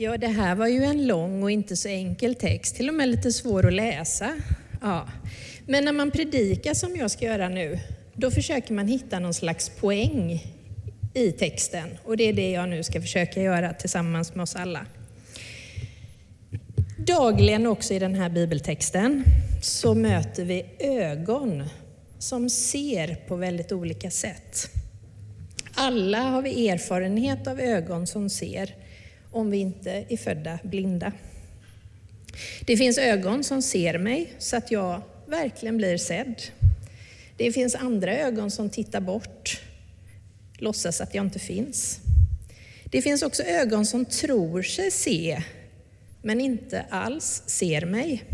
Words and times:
Ja, 0.00 0.16
det 0.16 0.26
här 0.26 0.54
var 0.54 0.66
ju 0.66 0.84
en 0.84 1.06
lång 1.06 1.42
och 1.42 1.50
inte 1.50 1.76
så 1.76 1.88
enkel 1.88 2.34
text, 2.34 2.76
till 2.76 2.88
och 2.88 2.94
med 2.94 3.08
lite 3.08 3.32
svår 3.32 3.66
att 3.66 3.72
läsa. 3.72 4.32
Ja. 4.80 5.08
Men 5.66 5.84
när 5.84 5.92
man 5.92 6.10
predikar 6.10 6.74
som 6.74 6.96
jag 6.96 7.10
ska 7.10 7.24
göra 7.24 7.48
nu, 7.48 7.78
då 8.14 8.30
försöker 8.30 8.74
man 8.74 8.88
hitta 8.88 9.18
någon 9.18 9.34
slags 9.34 9.68
poäng 9.68 10.44
i 11.14 11.32
texten 11.32 11.88
och 12.04 12.16
det 12.16 12.24
är 12.24 12.32
det 12.32 12.50
jag 12.50 12.68
nu 12.68 12.82
ska 12.82 13.00
försöka 13.00 13.42
göra 13.42 13.74
tillsammans 13.74 14.34
med 14.34 14.42
oss 14.42 14.56
alla. 14.56 14.86
Dagligen 16.98 17.66
också 17.66 17.94
i 17.94 17.98
den 17.98 18.14
här 18.14 18.30
bibeltexten 18.30 19.24
så 19.62 19.94
möter 19.94 20.44
vi 20.44 20.66
ögon 20.78 21.64
som 22.18 22.50
ser 22.50 23.14
på 23.14 23.36
väldigt 23.36 23.72
olika 23.72 24.10
sätt. 24.10 24.70
Alla 25.74 26.18
har 26.18 26.42
vi 26.42 26.68
erfarenhet 26.68 27.46
av 27.46 27.60
ögon 27.60 28.06
som 28.06 28.30
ser, 28.30 28.74
om 29.30 29.50
vi 29.50 29.58
inte 29.58 30.04
är 30.08 30.16
födda 30.16 30.58
blinda. 30.62 31.12
Det 32.60 32.76
finns 32.76 32.98
ögon 32.98 33.44
som 33.44 33.62
ser 33.62 33.98
mig 33.98 34.32
så 34.38 34.56
att 34.56 34.70
jag 34.70 35.02
verkligen 35.26 35.76
blir 35.76 35.96
sedd. 35.96 36.42
Det 37.36 37.52
finns 37.52 37.74
andra 37.74 38.16
ögon 38.16 38.50
som 38.50 38.70
tittar 38.70 39.00
bort, 39.00 39.60
låtsas 40.58 41.00
att 41.00 41.14
jag 41.14 41.24
inte 41.24 41.38
finns. 41.38 42.00
Det 42.84 43.02
finns 43.02 43.22
också 43.22 43.42
ögon 43.42 43.86
som 43.86 44.04
tror 44.04 44.62
sig 44.62 44.90
se, 44.90 45.42
men 46.22 46.40
inte 46.40 46.84
alls 46.90 47.42
ser 47.46 47.86
mig. 47.86 48.24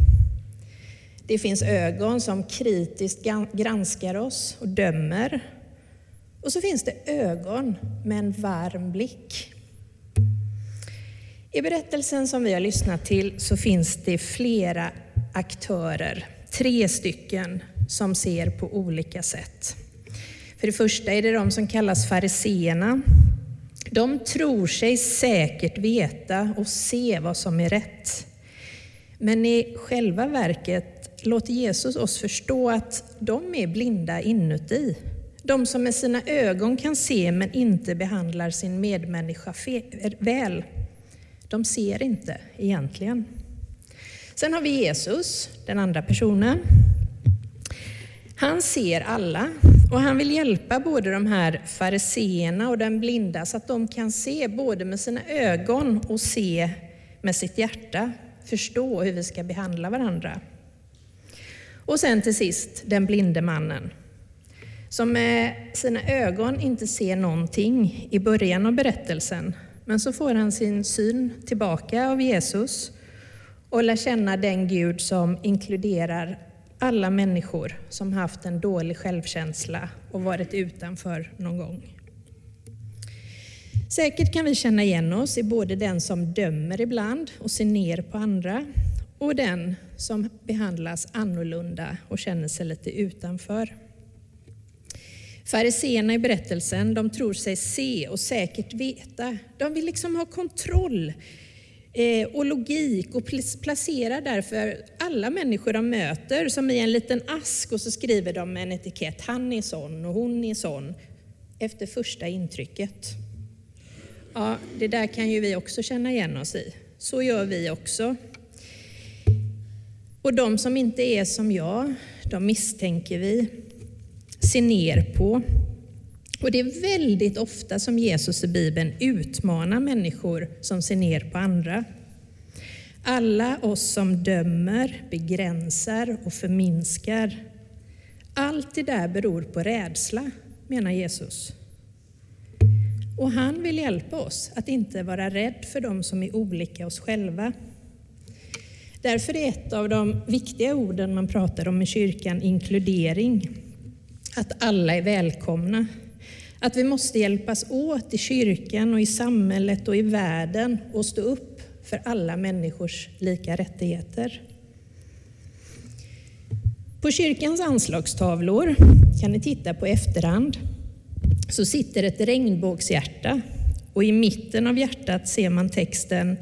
Det 1.27 1.39
finns 1.39 1.63
ögon 1.63 2.21
som 2.21 2.43
kritiskt 2.43 3.23
granskar 3.53 4.15
oss 4.15 4.57
och 4.61 4.69
dömer. 4.69 5.41
Och 6.43 6.53
så 6.53 6.61
finns 6.61 6.83
det 6.83 6.95
ögon 7.07 7.77
med 8.05 8.19
en 8.19 8.33
varm 8.33 8.93
blick. 8.93 9.54
I 11.57 11.63
berättelsen 11.63 12.29
som 12.29 12.45
vi 12.45 12.53
har 12.53 12.61
lyssnat 12.61 13.05
till 13.05 13.35
så 13.41 13.57
finns 13.57 13.97
det 14.05 14.19
flera 14.19 14.91
aktörer, 15.33 16.27
tre 16.51 16.89
stycken, 16.89 17.63
som 17.89 18.15
ser 18.15 18.51
på 18.51 18.67
olika 18.77 19.23
sätt. 19.23 19.77
För 20.59 20.67
det 20.67 20.73
första 20.73 21.13
är 21.13 21.23
det 21.23 21.33
de 21.33 21.51
som 21.51 21.67
kallas 21.67 22.09
fariseerna. 22.09 23.01
De 23.91 24.19
tror 24.19 24.67
sig 24.67 24.97
säkert 24.97 25.79
veta 25.79 26.55
och 26.57 26.67
se 26.67 27.19
vad 27.21 27.37
som 27.37 27.61
är 27.61 27.69
rätt. 27.69 28.27
Men 29.19 29.47
i 29.47 29.77
själva 29.79 30.27
verket 30.27 31.11
låter 31.23 31.53
Jesus 31.53 31.97
oss 31.97 32.19
förstå 32.19 32.71
att 32.71 33.05
de 33.19 33.55
är 33.55 33.67
blinda 33.67 34.21
inuti. 34.21 34.97
De 35.43 35.67
som 35.67 35.83
med 35.83 35.95
sina 35.95 36.23
ögon 36.27 36.77
kan 36.77 36.97
se 36.97 37.33
men 37.33 37.53
inte 37.53 37.95
behandlar 37.95 38.51
sin 38.51 38.81
medmänniska 38.81 39.55
väl. 40.19 40.65
De 41.49 41.65
ser 41.65 42.03
inte 42.03 42.41
egentligen. 42.59 43.25
Sen 44.35 44.53
har 44.53 44.61
vi 44.61 44.71
Jesus, 44.71 45.49
den 45.67 45.79
andra 45.79 46.03
personen. 46.03 46.59
Han 48.37 48.63
ser 48.63 49.01
alla 49.01 49.51
och 49.93 50.01
han 50.01 50.19
vill 50.19 50.31
hjälpa 50.31 50.81
både 50.81 51.13
de 51.13 51.27
här 51.27 51.63
fariseerna 51.67 52.69
och 52.69 52.79
den 52.79 53.01
blinda 53.01 53.47
så 53.47 53.57
att 53.57 53.69
de 53.69 53.89
kan 53.89 54.13
se 54.13 54.49
både 54.49 54.85
med 54.85 55.01
sina 55.01 55.21
ögon 55.29 55.99
och 56.09 56.21
se 56.21 56.71
med 57.23 57.37
sitt 57.37 57.59
hjärta, 57.59 58.13
förstå 58.45 59.03
hur 59.03 59.13
vi 59.13 59.25
ska 59.25 59.43
behandla 59.43 59.91
varandra. 59.91 60.41
Och 61.87 62.01
sen 62.01 62.23
till 62.23 62.35
sist 62.35 62.83
den 62.87 63.07
blinde 63.07 63.43
mannen 63.43 63.91
som 64.89 65.13
med 65.13 65.55
sina 65.73 66.03
ögon 66.03 66.61
inte 66.61 66.87
ser 66.87 67.17
någonting 67.17 68.09
i 68.11 68.19
början 68.19 68.67
av 68.67 68.73
berättelsen 68.73 69.55
men 69.85 70.01
så 70.01 70.13
får 70.13 70.35
han 70.35 70.53
sin 70.53 70.85
syn 70.85 71.33
tillbaka 71.47 72.09
av 72.09 72.21
Jesus 72.21 72.93
och 73.71 73.85
lär 73.85 73.97
känna 73.97 74.37
den 74.37 74.69
Gud 74.69 75.01
som 75.01 75.39
inkluderar 75.43 76.39
alla 76.79 77.11
människor 77.11 77.81
som 77.89 78.13
haft 78.13 78.45
en 78.45 78.61
dålig 78.61 78.97
självkänsla 78.97 79.89
och 80.11 80.23
varit 80.23 80.55
utanför 80.55 81.33
någon 81.37 81.59
gång. 81.59 81.95
Säkert 83.91 84.33
kan 84.33 84.45
vi 84.45 84.55
känna 84.55 84.83
igen 84.83 85.13
oss 85.13 85.39
i 85.39 85.43
både 85.43 85.77
den 85.77 86.01
som 86.01 86.33
dömer 86.33 86.81
ibland 86.81 87.31
och 87.39 87.51
ser 87.51 87.65
ner 87.65 88.03
på 88.03 88.19
andra 88.19 88.65
och 89.19 89.35
den 89.35 89.77
som 89.97 90.29
behandlas 90.45 91.09
annorlunda 91.13 91.97
och 92.09 92.19
känner 92.19 92.49
sig 92.49 92.67
lite 92.67 92.91
utanför. 92.91 93.84
Fariseerna 95.47 96.15
i 96.15 96.19
berättelsen, 96.19 96.95
de 96.95 97.11
tror 97.11 97.33
sig 97.33 97.57
se 97.57 98.09
och 98.09 98.21
säkert 98.21 98.73
veta. 98.73 99.39
De 99.59 99.75
vill 99.75 99.85
liksom 99.85 100.17
ha 100.17 100.27
kontroll 100.27 101.13
eh, 101.93 102.29
och 102.29 102.45
logik 102.45 103.15
och 103.15 103.27
placerar 103.63 104.21
därför 104.21 104.77
alla 104.99 105.31
människor 105.31 105.73
de 105.73 105.91
möter 105.91 106.49
som 106.49 106.71
i 106.71 106.79
en 106.79 106.93
liten 106.93 107.21
ask 107.27 107.73
och 107.73 107.81
så 107.81 107.91
skriver 107.91 108.33
de 108.33 108.53
med 108.53 108.63
en 108.63 108.73
etikett, 108.73 109.21
han 109.21 109.53
är 109.53 109.63
sån 109.63 110.05
och 110.05 110.15
hon 110.15 110.45
är 110.45 110.55
sån, 110.55 110.95
efter 111.59 111.87
första 111.87 112.29
intrycket. 112.29 113.11
Ja, 114.35 114.57
det 114.79 114.89
där 114.89 115.07
kan 115.07 115.31
ju 115.31 115.41
vi 115.41 115.57
också 115.57 115.83
känna 115.83 116.13
igen 116.13 116.37
oss 116.37 116.55
i. 116.55 116.75
Så 116.99 117.23
gör 117.23 117.45
vi 117.45 117.71
också. 117.71 118.17
Och 120.23 120.35
de 120.35 120.59
som 120.59 120.77
inte 120.77 121.03
är 121.03 121.25
som 121.25 121.53
jag, 121.53 121.95
de 122.31 122.47
misstänker 122.47 123.19
vi 123.19 123.64
ser 124.45 124.63
ner 124.63 125.03
på. 125.03 125.43
Och 126.41 126.51
det 126.51 126.61
är 126.61 126.83
väldigt 126.83 127.39
ofta 127.39 127.79
som 127.79 127.99
Jesus 127.99 128.45
i 128.45 128.49
Bibeln 128.49 128.93
utmanar 129.01 129.81
människor 129.81 130.49
som 130.61 130.83
ser 130.83 130.97
ner 130.97 131.21
på 131.21 131.39
andra. 131.39 131.85
Alla 133.05 133.59
oss 133.63 133.81
som 133.81 134.23
dömer, 134.23 135.03
begränsar 135.11 136.17
och 136.25 136.33
förminskar. 136.33 137.37
Allt 138.35 138.75
det 138.75 138.83
där 138.83 139.09
beror 139.09 139.43
på 139.43 139.61
rädsla, 139.61 140.31
menar 140.69 140.91
Jesus. 140.91 141.53
Och 143.19 143.31
han 143.31 143.63
vill 143.63 143.79
hjälpa 143.79 144.21
oss 144.21 144.51
att 144.55 144.69
inte 144.69 145.03
vara 145.03 145.31
rädd 145.31 145.65
för 145.73 145.81
dem 145.81 146.03
som 146.03 146.23
är 146.23 146.37
olika 146.37 146.87
oss 146.87 147.01
själva. 147.01 147.53
Därför 149.03 149.37
är 149.37 149.49
ett 149.49 149.73
av 149.73 149.89
de 149.89 150.21
viktiga 150.27 150.75
orden 150.75 151.15
man 151.15 151.29
pratar 151.29 151.69
om 151.69 151.83
i 151.83 151.87
kyrkan 151.87 152.43
inkludering 152.43 153.64
att 154.35 154.63
alla 154.65 154.95
är 154.95 155.03
välkomna. 155.03 155.87
Att 156.59 156.77
vi 156.77 156.85
måste 156.85 157.19
hjälpas 157.19 157.65
åt 157.71 158.15
i 158.15 158.19
kyrkan 158.19 158.95
och 158.95 159.01
i 159.01 159.07
samhället 159.07 159.89
och 159.89 159.97
i 159.97 160.03
världen 160.03 160.79
och 160.93 161.07
stå 161.07 161.21
upp 161.21 161.61
för 161.85 162.01
alla 162.05 162.37
människors 162.37 163.09
lika 163.19 163.57
rättigheter. 163.57 164.41
På 167.01 167.11
kyrkans 167.11 167.61
anslagstavlor, 167.61 168.75
kan 169.21 169.33
ni 169.33 169.41
titta 169.41 169.75
på 169.75 169.87
efterhand, 169.87 170.57
så 171.49 171.65
sitter 171.65 172.03
ett 172.03 172.21
regnbågshjärta 172.21 173.41
och 173.93 174.05
i 174.05 174.13
mitten 174.13 174.67
av 174.67 174.79
hjärtat 174.79 175.29
ser 175.29 175.51
man 175.51 175.71
texten 175.71 176.37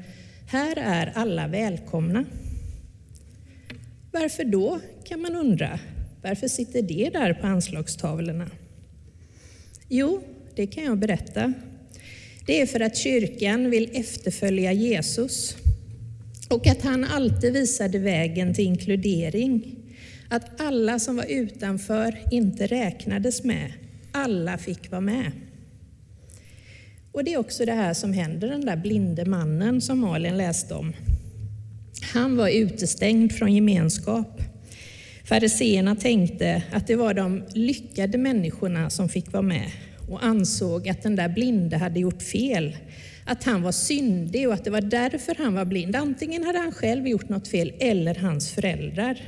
Här 0.47 0.77
är 0.77 1.13
alla 1.15 1.49
välkomna. 1.49 2.25
Varför 4.13 4.45
då, 4.45 4.81
kan 5.05 5.21
man 5.21 5.37
undra. 5.37 5.79
Varför 6.23 6.49
sitter 6.49 6.83
det 6.83 7.11
där 7.13 7.35
på 7.35 7.47
anslagstavlorna? 7.47 8.51
Jo, 9.89 10.23
det 10.55 10.67
kan 10.67 10.85
jag 10.85 10.99
berätta. 10.99 11.53
Det 12.47 12.61
är 12.61 12.67
för 12.67 12.81
att 12.81 12.97
kyrkan 12.97 13.71
vill 13.71 13.91
efterfölja 13.93 14.73
Jesus 14.73 15.57
och 16.49 16.67
att 16.67 16.83
han 16.83 17.05
alltid 17.05 17.53
visade 17.53 17.99
vägen 17.99 18.55
till 18.55 18.65
inkludering. 18.65 19.77
Att 20.29 20.61
alla 20.61 20.99
som 20.99 21.17
var 21.17 21.27
utanför 21.29 22.19
inte 22.31 22.67
räknades 22.67 23.45
med. 23.45 23.73
Alla 24.13 24.59
fick 24.59 24.91
vara 24.91 25.01
med. 25.01 25.33
Och 27.13 27.25
det 27.25 27.33
är 27.33 27.39
också 27.39 27.65
det 27.65 27.73
här 27.73 27.95
som 27.95 28.13
händer 28.13 28.49
den 28.49 28.67
där 28.67 28.77
blinde 28.77 29.25
mannen 29.25 29.81
som 29.81 29.99
Malin 29.99 30.37
läste 30.37 30.75
om. 30.75 30.93
Han 32.13 32.37
var 32.37 32.49
utestängd 32.49 33.33
från 33.33 33.55
gemenskap. 33.55 34.43
Fariseerna 35.33 35.97
tänkte 35.97 36.63
att 36.73 36.87
det 36.87 36.97
var 36.97 37.15
de 37.15 37.43
lyckade 37.55 38.19
människorna 38.19 38.91
som 38.91 39.09
fick 39.09 39.33
vara 39.33 39.43
med 39.43 39.71
och 40.11 40.25
ansåg 40.25 40.89
att 40.89 41.03
den 41.03 41.17
där 41.17 41.29
blinde 41.29 41.77
hade 41.77 42.01
gjort 42.01 42.23
fel, 42.23 42.77
att 43.27 43.45
han 43.45 43.63
var 43.63 43.73
syndig 43.73 44.49
och 44.49 44.55
att 44.55 44.65
det 44.65 44.71
var 44.71 44.81
därför 44.81 45.35
han 45.39 45.55
var 45.55 45.65
blind. 45.65 45.97
Antingen 45.97 46.45
hade 46.45 46.59
han 46.59 46.73
själv 46.73 47.07
gjort 47.07 47.29
något 47.29 47.49
fel 47.49 47.73
eller 47.79 48.15
hans 48.15 48.51
föräldrar. 48.51 49.21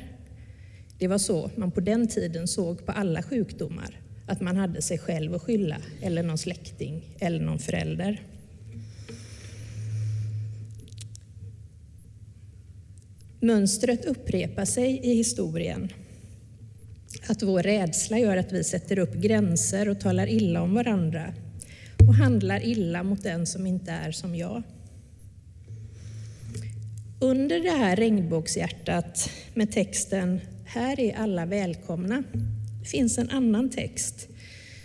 Det 0.99 1.07
var 1.07 1.17
så 1.17 1.51
man 1.55 1.71
på 1.71 1.79
den 1.79 2.07
tiden 2.07 2.47
såg 2.47 2.85
på 2.85 2.91
alla 2.91 3.23
sjukdomar, 3.23 3.99
att 4.27 4.41
man 4.41 4.57
hade 4.57 4.81
sig 4.81 4.97
själv 4.97 5.35
att 5.35 5.41
skylla 5.41 5.77
eller 6.01 6.23
någon 6.23 6.37
släkting 6.37 7.15
eller 7.19 7.39
någon 7.39 7.59
förälder. 7.59 8.21
Mönstret 13.39 14.05
upprepar 14.05 14.65
sig 14.65 14.99
i 15.03 15.13
historien. 15.13 15.89
Att 17.27 17.43
vår 17.43 17.63
rädsla 17.63 18.19
gör 18.19 18.37
att 18.37 18.51
vi 18.51 18.63
sätter 18.63 18.99
upp 18.99 19.13
gränser 19.13 19.89
och 19.89 19.99
talar 19.99 20.27
illa 20.27 20.61
om 20.61 20.73
varandra 20.73 21.33
och 22.07 22.15
handlar 22.15 22.65
illa 22.65 23.03
mot 23.03 23.23
den 23.23 23.45
som 23.45 23.67
inte 23.67 23.91
är 23.91 24.11
som 24.11 24.35
jag. 24.35 24.63
Under 27.19 27.59
det 27.59 27.77
här 27.77 27.95
regnbågshjärtat 27.95 29.29
med 29.53 29.71
texten 29.71 30.41
Här 30.65 30.99
är 30.99 31.15
alla 31.15 31.45
välkomna 31.45 32.23
finns 32.85 33.17
en 33.17 33.29
annan 33.29 33.69
text 33.69 34.27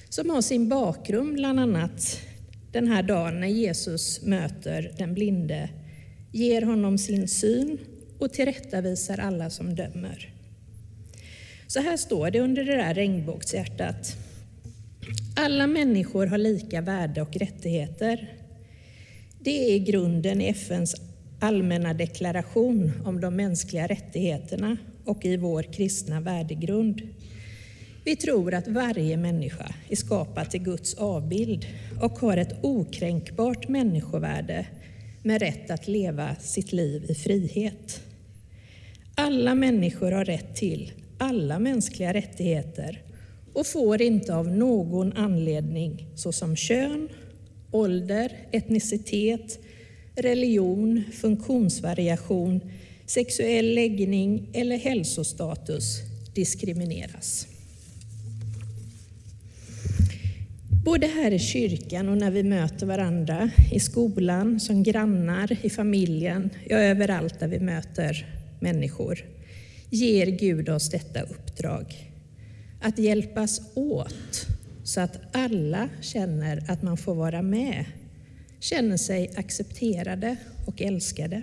som 0.08 0.31
har 0.31 0.43
sin 0.43 0.69
bakgrund 0.69 1.35
bland 1.35 1.61
annat 1.61 2.20
den 2.73 2.88
här 2.88 3.02
dagen 3.02 3.41
när 3.41 3.47
Jesus 3.47 4.23
möter 4.23 4.93
den 4.99 5.14
blinde, 5.14 5.70
ger 6.32 6.62
honom 6.62 6.99
sin 6.99 7.29
syn 7.29 7.79
och 8.20 8.32
tillrättavisar 8.32 9.19
alla 9.19 9.50
som 9.50 9.75
dömer. 9.75 10.32
Så 11.67 11.81
här 11.81 11.96
står 11.96 12.31
det 12.31 12.40
under 12.40 12.64
det 12.64 12.76
där 12.76 12.94
regnbågshjärtat. 12.94 14.17
Alla 15.37 15.67
människor 15.67 16.26
har 16.26 16.38
lika 16.38 16.81
värde 16.81 17.22
och 17.22 17.37
rättigheter. 17.37 18.32
Det 19.40 19.75
är 19.75 19.78
grunden 19.78 20.40
i 20.40 20.49
FNs 20.49 20.94
allmänna 21.40 21.94
deklaration 21.94 22.93
om 23.05 23.20
de 23.20 23.37
mänskliga 23.37 23.87
rättigheterna 23.87 24.76
och 25.05 25.25
i 25.25 25.37
vår 25.37 25.62
kristna 25.62 26.20
värdegrund. 26.20 27.02
Vi 28.05 28.16
tror 28.16 28.55
att 28.55 28.69
varje 28.69 29.16
människa 29.16 29.75
är 29.88 29.96
skapad 29.96 30.50
till 30.50 30.62
Guds 30.62 30.94
avbild 30.94 31.66
och 32.00 32.19
har 32.19 32.37
ett 32.37 32.55
okränkbart 32.62 33.69
människovärde 33.69 34.66
med 35.23 35.43
rätt 35.43 35.70
att 35.70 35.88
leva 35.88 36.34
sitt 36.34 36.73
liv 36.73 37.05
i 37.08 37.14
frihet. 37.14 38.00
Alla 39.20 39.55
människor 39.55 40.12
har 40.12 40.25
rätt 40.25 40.56
till 40.56 40.93
alla 41.19 41.58
mänskliga 41.58 42.14
rättigheter 42.14 43.02
och 43.52 43.67
får 43.67 44.02
inte 44.02 44.34
av 44.34 44.49
någon 44.49 45.12
anledning 45.12 46.06
såsom 46.14 46.56
kön, 46.56 47.08
ålder, 47.70 48.32
etnicitet, 48.52 49.58
religion, 50.14 51.05
funktionsvariation, 51.12 52.61
sexuell 53.06 53.75
läggning 53.75 54.49
eller 54.52 54.76
hälsostatus 54.78 55.99
diskrimineras. 56.34 57.46
Både 60.84 61.06
här 61.06 61.31
i 61.31 61.38
kyrkan 61.38 62.08
och 62.08 62.19
när 62.19 62.31
vi 62.31 62.43
möter 62.43 62.87
varandra, 62.87 63.50
i 63.73 63.81
skolan, 63.81 64.61
som 64.61 64.82
grannar, 64.82 65.56
i 65.62 65.70
familjen, 65.70 66.50
ja 66.69 66.78
överallt 66.78 67.40
där 67.40 67.49
vi 67.49 67.61
möter 67.61 68.39
människor, 68.61 69.25
ger 69.91 70.27
Gud 70.27 70.69
oss 70.69 70.91
detta 70.91 71.21
uppdrag. 71.23 72.12
Att 72.81 72.99
hjälpas 72.99 73.61
åt 73.75 74.47
så 74.85 75.01
att 75.01 75.19
alla 75.33 75.89
känner 76.01 76.65
att 76.69 76.83
man 76.83 76.97
får 76.97 77.15
vara 77.15 77.43
med, 77.43 77.85
känner 78.61 78.97
sig 78.97 79.31
accepterade 79.37 80.37
och 80.67 80.83
älskade. 80.83 81.43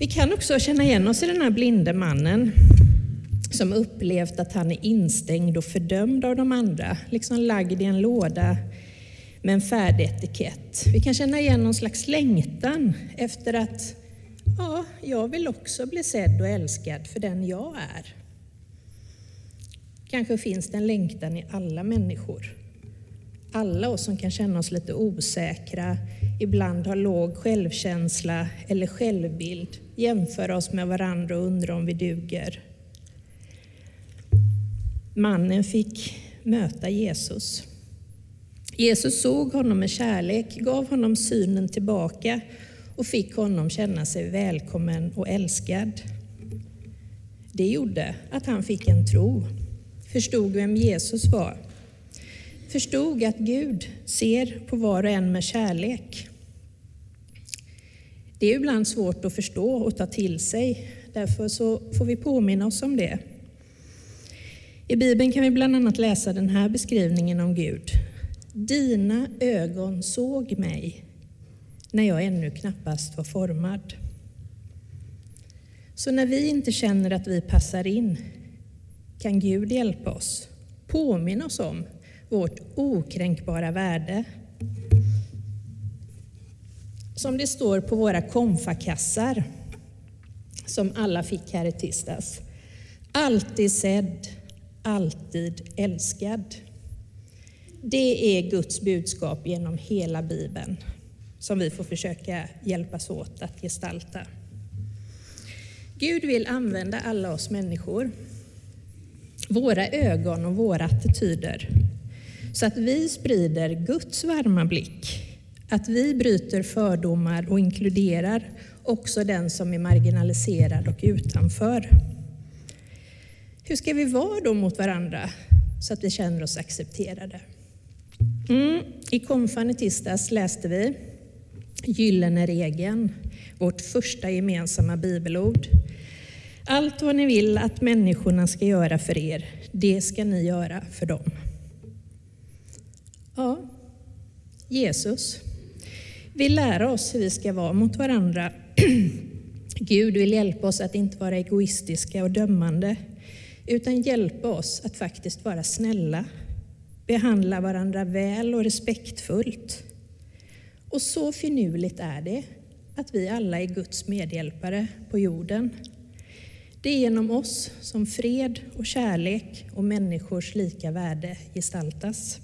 Vi 0.00 0.06
kan 0.06 0.32
också 0.32 0.58
känna 0.58 0.84
igen 0.84 1.08
oss 1.08 1.22
i 1.22 1.26
den 1.26 1.42
här 1.42 1.50
blinde 1.50 1.92
mannen 1.92 2.52
som 3.50 3.72
upplevt 3.72 4.40
att 4.40 4.52
han 4.52 4.70
är 4.70 4.84
instängd 4.84 5.56
och 5.56 5.64
fördömd 5.64 6.24
av 6.24 6.36
de 6.36 6.52
andra, 6.52 6.96
liksom 7.10 7.38
lagd 7.38 7.82
i 7.82 7.84
en 7.84 8.00
låda 8.00 8.56
med 9.42 9.54
en 9.54 9.60
färdig 9.60 10.04
etikett. 10.04 10.84
Vi 10.92 11.00
kan 11.00 11.14
känna 11.14 11.40
igen 11.40 11.64
någon 11.64 11.74
slags 11.74 12.08
längtan 12.08 12.92
efter 13.16 13.54
att 13.54 14.03
ja, 14.58 14.84
jag 15.02 15.28
vill 15.28 15.48
också 15.48 15.86
bli 15.86 16.04
sedd 16.04 16.40
och 16.40 16.48
älskad 16.48 17.06
för 17.06 17.20
den 17.20 17.46
jag 17.46 17.76
är. 17.76 18.14
Kanske 20.10 20.38
finns 20.38 20.70
det 20.70 20.76
en 20.76 20.86
längtan 20.86 21.36
i 21.36 21.44
alla 21.50 21.82
människor. 21.82 22.56
Alla 23.52 23.88
oss 23.88 24.04
som 24.04 24.16
kan 24.16 24.30
känna 24.30 24.58
oss 24.58 24.70
lite 24.70 24.94
osäkra, 24.94 25.96
ibland 26.40 26.86
har 26.86 26.96
låg 26.96 27.36
självkänsla 27.36 28.48
eller 28.68 28.86
självbild, 28.86 29.68
jämföra 29.96 30.56
oss 30.56 30.72
med 30.72 30.86
varandra 30.86 31.38
och 31.38 31.46
undra 31.46 31.76
om 31.76 31.86
vi 31.86 31.92
duger. 31.92 32.64
Mannen 35.16 35.64
fick 35.64 36.14
möta 36.42 36.88
Jesus. 36.88 37.64
Jesus 38.76 39.22
såg 39.22 39.52
honom 39.52 39.78
med 39.78 39.90
kärlek, 39.90 40.56
gav 40.56 40.90
honom 40.90 41.16
synen 41.16 41.68
tillbaka 41.68 42.40
och 42.96 43.06
fick 43.06 43.36
honom 43.36 43.70
känna 43.70 44.06
sig 44.06 44.30
välkommen 44.30 45.12
och 45.14 45.28
älskad. 45.28 46.00
Det 47.52 47.66
gjorde 47.66 48.14
att 48.30 48.46
han 48.46 48.62
fick 48.62 48.88
en 48.88 49.06
tro, 49.06 49.42
förstod 50.12 50.52
vem 50.52 50.76
Jesus 50.76 51.24
var, 51.24 51.56
förstod 52.68 53.24
att 53.24 53.38
Gud 53.38 53.88
ser 54.04 54.60
på 54.66 54.76
var 54.76 55.04
och 55.04 55.10
en 55.10 55.32
med 55.32 55.44
kärlek. 55.44 56.28
Det 58.38 58.46
är 58.46 58.56
ibland 58.56 58.88
svårt 58.88 59.24
att 59.24 59.34
förstå 59.34 59.70
och 59.70 59.96
ta 59.96 60.06
till 60.06 60.40
sig, 60.40 60.90
därför 61.12 61.48
så 61.48 61.80
får 61.98 62.04
vi 62.04 62.16
påminna 62.16 62.66
oss 62.66 62.82
om 62.82 62.96
det. 62.96 63.18
I 64.88 64.96
Bibeln 64.96 65.32
kan 65.32 65.42
vi 65.42 65.50
bland 65.50 65.76
annat 65.76 65.98
läsa 65.98 66.32
den 66.32 66.48
här 66.48 66.68
beskrivningen 66.68 67.40
om 67.40 67.54
Gud. 67.54 67.90
Dina 68.52 69.28
ögon 69.40 70.02
såg 70.02 70.58
mig 70.58 71.03
när 71.94 72.02
jag 72.02 72.24
ännu 72.24 72.50
knappast 72.50 73.16
var 73.16 73.24
formad. 73.24 73.94
Så 75.94 76.10
när 76.10 76.26
vi 76.26 76.48
inte 76.48 76.72
känner 76.72 77.10
att 77.10 77.26
vi 77.26 77.40
passar 77.40 77.86
in 77.86 78.18
kan 79.18 79.40
Gud 79.40 79.72
hjälpa 79.72 80.10
oss, 80.10 80.48
påminna 80.86 81.46
oss 81.46 81.58
om 81.58 81.84
vårt 82.28 82.60
okränkbara 82.74 83.70
värde. 83.70 84.24
Som 87.16 87.38
det 87.38 87.46
står 87.46 87.80
på 87.80 87.96
våra 87.96 88.22
konfakassar, 88.22 89.44
som 90.66 90.92
alla 90.96 91.22
fick 91.22 91.52
här 91.52 91.64
i 91.64 91.72
tisdags. 91.72 92.40
Alltid 93.12 93.72
sedd, 93.72 94.26
alltid 94.82 95.60
älskad. 95.76 96.54
Det 97.82 98.38
är 98.38 98.50
Guds 98.50 98.80
budskap 98.80 99.46
genom 99.46 99.78
hela 99.78 100.22
Bibeln 100.22 100.76
som 101.44 101.58
vi 101.58 101.70
får 101.70 101.84
försöka 101.84 102.48
hjälpas 102.62 103.10
åt 103.10 103.42
att 103.42 103.60
gestalta. 103.60 104.20
Gud 105.98 106.24
vill 106.24 106.46
använda 106.46 107.00
alla 107.00 107.32
oss 107.32 107.50
människor, 107.50 108.10
våra 109.48 109.88
ögon 109.88 110.44
och 110.44 110.56
våra 110.56 110.84
attityder, 110.84 111.68
så 112.54 112.66
att 112.66 112.76
vi 112.76 113.08
sprider 113.08 113.70
Guds 113.86 114.24
varma 114.24 114.64
blick, 114.64 115.06
att 115.68 115.88
vi 115.88 116.14
bryter 116.14 116.62
fördomar 116.62 117.52
och 117.52 117.58
inkluderar 117.58 118.42
också 118.82 119.24
den 119.24 119.50
som 119.50 119.74
är 119.74 119.78
marginaliserad 119.78 120.88
och 120.88 121.00
utanför. 121.02 121.88
Hur 123.64 123.76
ska 123.76 123.92
vi 123.92 124.04
vara 124.04 124.40
då 124.44 124.54
mot 124.54 124.78
varandra 124.78 125.30
så 125.80 125.92
att 125.92 126.04
vi 126.04 126.10
känner 126.10 126.42
oss 126.42 126.56
accepterade? 126.56 127.40
Mm. 128.48 128.82
I 129.10 129.20
konfan 129.20 129.70
i 129.70 129.74
tisdags 129.74 130.30
läste 130.30 130.68
vi 130.68 130.94
Gyllene 131.86 132.46
regeln, 132.46 133.14
vårt 133.58 133.80
första 133.80 134.30
gemensamma 134.30 134.96
bibelord. 134.96 135.66
Allt 136.66 137.02
vad 137.02 137.16
ni 137.16 137.26
vill 137.26 137.58
att 137.58 137.80
människorna 137.80 138.46
ska 138.46 138.64
göra 138.64 138.98
för 138.98 139.18
er, 139.18 139.44
det 139.72 140.00
ska 140.00 140.24
ni 140.24 140.42
göra 140.42 140.84
för 140.90 141.06
dem. 141.06 141.30
Ja, 143.36 143.58
Jesus 144.68 145.40
vill 146.34 146.54
lära 146.54 146.90
oss 146.90 147.14
hur 147.14 147.20
vi 147.20 147.30
ska 147.30 147.52
vara 147.52 147.72
mot 147.72 147.96
varandra. 147.96 148.52
Gud 149.74 150.14
vill 150.14 150.32
hjälpa 150.32 150.66
oss 150.66 150.80
att 150.80 150.94
inte 150.94 151.16
vara 151.16 151.36
egoistiska 151.36 152.24
och 152.24 152.30
dömande, 152.30 152.96
utan 153.66 154.02
hjälpa 154.02 154.48
oss 154.48 154.82
att 154.84 154.96
faktiskt 154.96 155.44
vara 155.44 155.62
snälla, 155.62 156.24
behandla 157.06 157.60
varandra 157.60 158.04
väl 158.04 158.54
och 158.54 158.64
respektfullt. 158.64 159.84
Och 160.94 161.02
så 161.02 161.32
finurligt 161.32 162.00
är 162.00 162.20
det 162.20 162.42
att 162.96 163.14
vi 163.14 163.28
alla 163.28 163.60
är 163.60 163.66
Guds 163.66 164.08
medhjälpare 164.08 164.86
på 165.10 165.18
jorden. 165.18 165.70
Det 166.82 166.88
är 166.88 166.98
genom 166.98 167.30
oss 167.30 167.70
som 167.80 168.06
fred 168.06 168.60
och 168.76 168.86
kärlek 168.86 169.66
och 169.72 169.84
människors 169.84 170.54
lika 170.54 170.90
värde 170.90 171.36
gestaltas. 171.54 172.38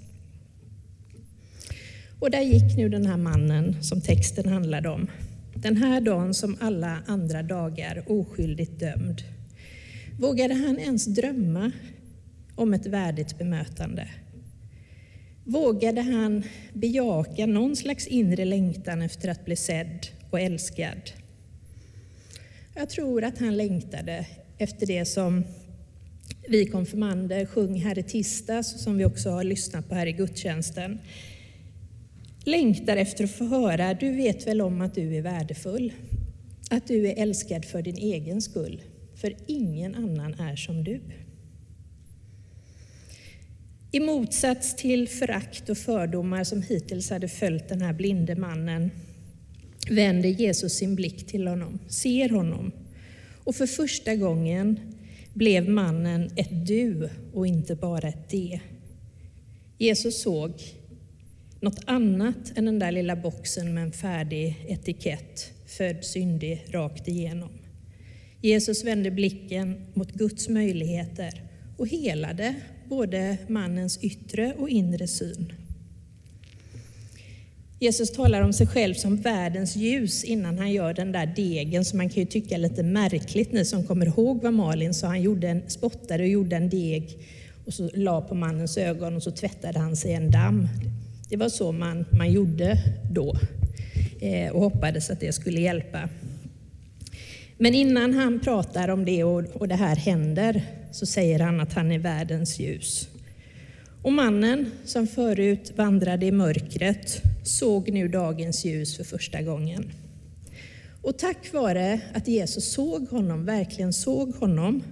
Och 2.19 2.31
där 2.31 2.41
gick 2.41 2.77
nu 2.77 2.89
den 2.89 3.05
här 3.05 3.17
mannen 3.17 3.83
som 3.83 4.01
texten 4.01 4.49
handlade 4.49 4.89
om. 4.89 5.07
Den 5.55 5.77
här 5.77 6.01
dagen 6.01 6.33
som 6.33 6.57
alla 6.59 7.03
andra 7.07 7.43
dagar 7.43 8.03
oskyldigt 8.07 8.79
dömd. 8.79 9.21
Vågade 10.19 10.53
han 10.53 10.79
ens 10.79 11.05
drömma 11.05 11.71
om 12.55 12.73
ett 12.73 12.85
värdigt 12.85 13.37
bemötande? 13.37 14.07
Vågade 15.43 16.01
han 16.01 16.43
bejaka 16.73 17.45
någon 17.45 17.75
slags 17.75 18.07
inre 18.07 18.45
längtan 18.45 19.01
efter 19.01 19.29
att 19.29 19.45
bli 19.45 19.55
sedd 19.55 20.07
och 20.29 20.39
älskad? 20.39 21.11
Jag 22.75 22.89
tror 22.89 23.23
att 23.23 23.37
han 23.37 23.57
längtade 23.57 24.25
efter 24.57 24.85
det 24.85 25.05
som 25.05 25.43
vi 26.47 26.65
konfirmander 26.65 27.45
sjöng 27.45 27.79
här 27.79 27.99
i 27.99 28.03
tisdags 28.03 28.73
och 28.73 28.79
som 28.79 28.97
vi 28.97 29.05
också 29.05 29.29
har 29.29 29.43
lyssnat 29.43 29.89
på 29.89 29.95
här 29.95 30.05
i 30.05 30.11
gudstjänsten. 30.11 30.99
längtar 32.43 32.97
efter 32.97 33.23
att 33.23 33.31
få 33.31 33.45
höra, 33.45 33.93
du 33.93 34.11
vet 34.11 34.47
väl 34.47 34.61
om 34.61 34.81
att 34.81 34.95
du 34.95 35.15
är 35.15 35.21
värdefull? 35.21 35.93
Att 36.69 36.87
du 36.87 37.07
är 37.07 37.21
älskad 37.21 37.65
för 37.65 37.81
din 37.81 37.97
egen 37.97 38.41
skull, 38.41 38.81
för 39.15 39.35
ingen 39.47 39.95
annan 39.95 40.33
är 40.33 40.55
som 40.55 40.83
du. 40.83 41.01
I 43.93 43.99
motsats 43.99 44.75
till 44.75 45.07
förakt 45.07 45.69
och 45.69 45.77
fördomar 45.77 46.43
som 46.43 46.61
hittills 46.61 47.09
hade 47.09 47.27
följt 47.27 47.69
den 47.69 47.81
här 47.81 47.93
blinde 47.93 48.35
mannen 48.35 48.91
vänder 49.89 50.29
Jesus 50.29 50.73
sin 50.73 50.95
blick 50.95 51.27
till 51.27 51.47
honom, 51.47 51.79
ser 51.87 52.29
honom 52.29 52.71
och 53.43 53.55
för 53.55 53.67
första 53.67 54.15
gången 54.15 54.79
blev 55.33 55.69
mannen 55.69 56.31
ett 56.35 56.67
du 56.67 57.09
och 57.33 57.47
inte 57.47 57.75
bara 57.75 58.07
ett 58.07 58.29
det. 58.29 58.59
Jesus 59.77 60.21
såg 60.21 60.51
något 61.59 61.79
annat 61.85 62.57
än 62.57 62.65
den 62.65 62.79
där 62.79 62.91
lilla 62.91 63.15
boxen 63.15 63.73
med 63.73 63.83
en 63.83 63.91
färdig 63.91 64.65
etikett, 64.67 65.51
född 65.65 66.05
syndig, 66.05 66.65
rakt 66.69 67.07
igenom. 67.07 67.49
Jesus 68.41 68.83
vände 68.83 69.11
blicken 69.11 69.85
mot 69.93 70.11
Guds 70.11 70.49
möjligheter 70.49 71.50
och 71.81 71.87
helade 71.87 72.55
både 72.85 73.37
mannens 73.47 73.99
yttre 74.01 74.53
och 74.59 74.69
inre 74.69 75.07
syn. 75.07 75.53
Jesus 77.79 78.11
talar 78.11 78.41
om 78.41 78.53
sig 78.53 78.67
själv 78.67 78.93
som 78.93 79.15
världens 79.15 79.75
ljus 79.75 80.23
innan 80.23 80.57
han 80.57 80.71
gör 80.71 80.93
den 80.93 81.11
där 81.11 81.25
degen 81.35 81.85
som 81.85 81.97
man 81.97 82.09
kan 82.09 82.23
ju 82.23 82.25
tycka 82.25 82.55
är 82.55 82.59
lite 82.59 82.83
märkligt, 82.83 83.51
ni 83.51 83.65
som 83.65 83.83
kommer 83.83 84.05
ihåg 84.05 84.41
vad 84.43 84.53
Malin 84.53 84.93
sa, 84.93 85.07
han 85.07 85.21
gjorde 85.21 85.47
en, 85.47 85.69
spottade 85.69 86.23
och 86.23 86.29
gjorde 86.29 86.55
en 86.55 86.69
deg 86.69 87.17
och 87.65 87.73
så 87.73 87.89
la 87.93 88.21
på 88.21 88.35
mannens 88.35 88.77
ögon 88.77 89.15
och 89.15 89.23
så 89.23 89.31
tvättade 89.31 89.79
han 89.79 89.95
sig 89.95 90.13
en 90.13 90.31
damm. 90.31 90.67
Det 91.29 91.37
var 91.37 91.49
så 91.49 91.71
man, 91.71 92.05
man 92.11 92.31
gjorde 92.31 92.77
då 93.11 93.35
eh, 94.21 94.51
och 94.51 94.61
hoppades 94.61 95.09
att 95.09 95.19
det 95.19 95.33
skulle 95.33 95.61
hjälpa. 95.61 96.09
Men 97.57 97.75
innan 97.75 98.13
han 98.13 98.39
pratar 98.39 98.89
om 98.89 99.05
det 99.05 99.23
och, 99.23 99.43
och 99.53 99.67
det 99.67 99.75
här 99.75 99.95
händer 99.95 100.80
så 100.91 101.05
säger 101.05 101.39
han 101.39 101.59
att 101.59 101.73
han 101.73 101.91
är 101.91 101.99
världens 101.99 102.59
ljus. 102.59 103.07
Och 104.01 104.13
mannen 104.13 104.71
som 104.85 105.07
förut 105.07 105.73
vandrade 105.75 106.25
i 106.25 106.31
mörkret 106.31 107.21
såg 107.43 107.89
nu 107.89 108.07
dagens 108.07 108.65
ljus 108.65 108.97
för 108.97 109.03
första 109.03 109.41
gången. 109.41 109.91
Och 111.01 111.17
tack 111.17 111.53
vare 111.53 112.01
att 112.13 112.27
Jesus 112.27 112.73
såg 112.73 113.09
honom, 113.09 113.45
verkligen 113.45 113.93
såg 113.93 114.35
honom, 114.35 114.83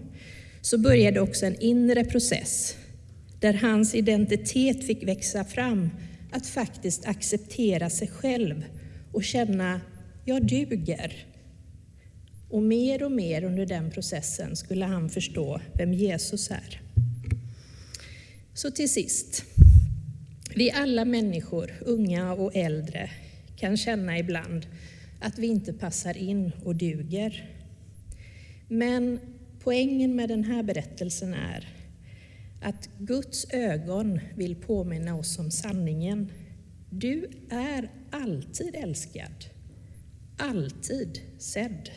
så 0.62 0.77
började 0.77 1.20
också 1.20 1.46
en 1.46 1.60
inre 1.60 2.03
process 2.03 2.75
där 3.39 3.53
hans 3.53 3.96
identitet 3.96 4.84
fick 4.84 5.03
växa 5.03 5.44
fram, 5.44 5.89
att 6.32 6.48
faktiskt 6.48 7.06
acceptera 7.06 7.89
sig 7.89 8.08
själv 8.08 8.63
och 9.12 9.24
känna, 9.24 9.82
jag 10.25 10.48
duger. 10.48 11.25
Och 12.50 12.63
mer 12.63 13.03
och 13.03 13.12
mer 13.12 13.44
under 13.44 13.65
den 13.65 13.91
processen 13.91 14.56
skulle 14.56 14.86
han 14.86 15.10
förstå 15.10 15.62
vem 15.74 15.94
Jesus 15.94 16.51
är. 16.51 16.82
Så 18.53 18.72
till 18.72 18.89
sist, 18.89 19.44
vi 20.56 20.72
alla 20.72 21.06
människor, 21.06 21.72
unga 21.82 22.34
och 22.34 22.56
äldre, 22.56 23.10
kan 23.56 23.77
känna 23.77 24.20
ibland 24.20 24.65
att 25.20 25.39
vi 25.39 25.48
inte 25.48 25.74
passar 25.74 26.18
in 26.18 26.51
och 26.63 26.75
duger. 26.75 27.50
Men 28.68 29.20
poängen 29.60 30.15
med 30.15 30.29
den 30.29 30.44
här 30.44 30.63
berättelsen 30.63 31.34
är 31.34 31.68
att 32.62 32.89
Guds 32.98 33.46
ögon 33.53 34.20
vill 34.36 34.56
påminna 34.56 35.15
oss 35.15 35.39
om 35.39 35.51
sanningen. 35.51 36.32
Du 36.89 37.29
är 37.50 37.91
alltid 38.12 38.75
älskad, 38.75 39.46
alltid 40.38 41.20
sedd. 41.38 41.89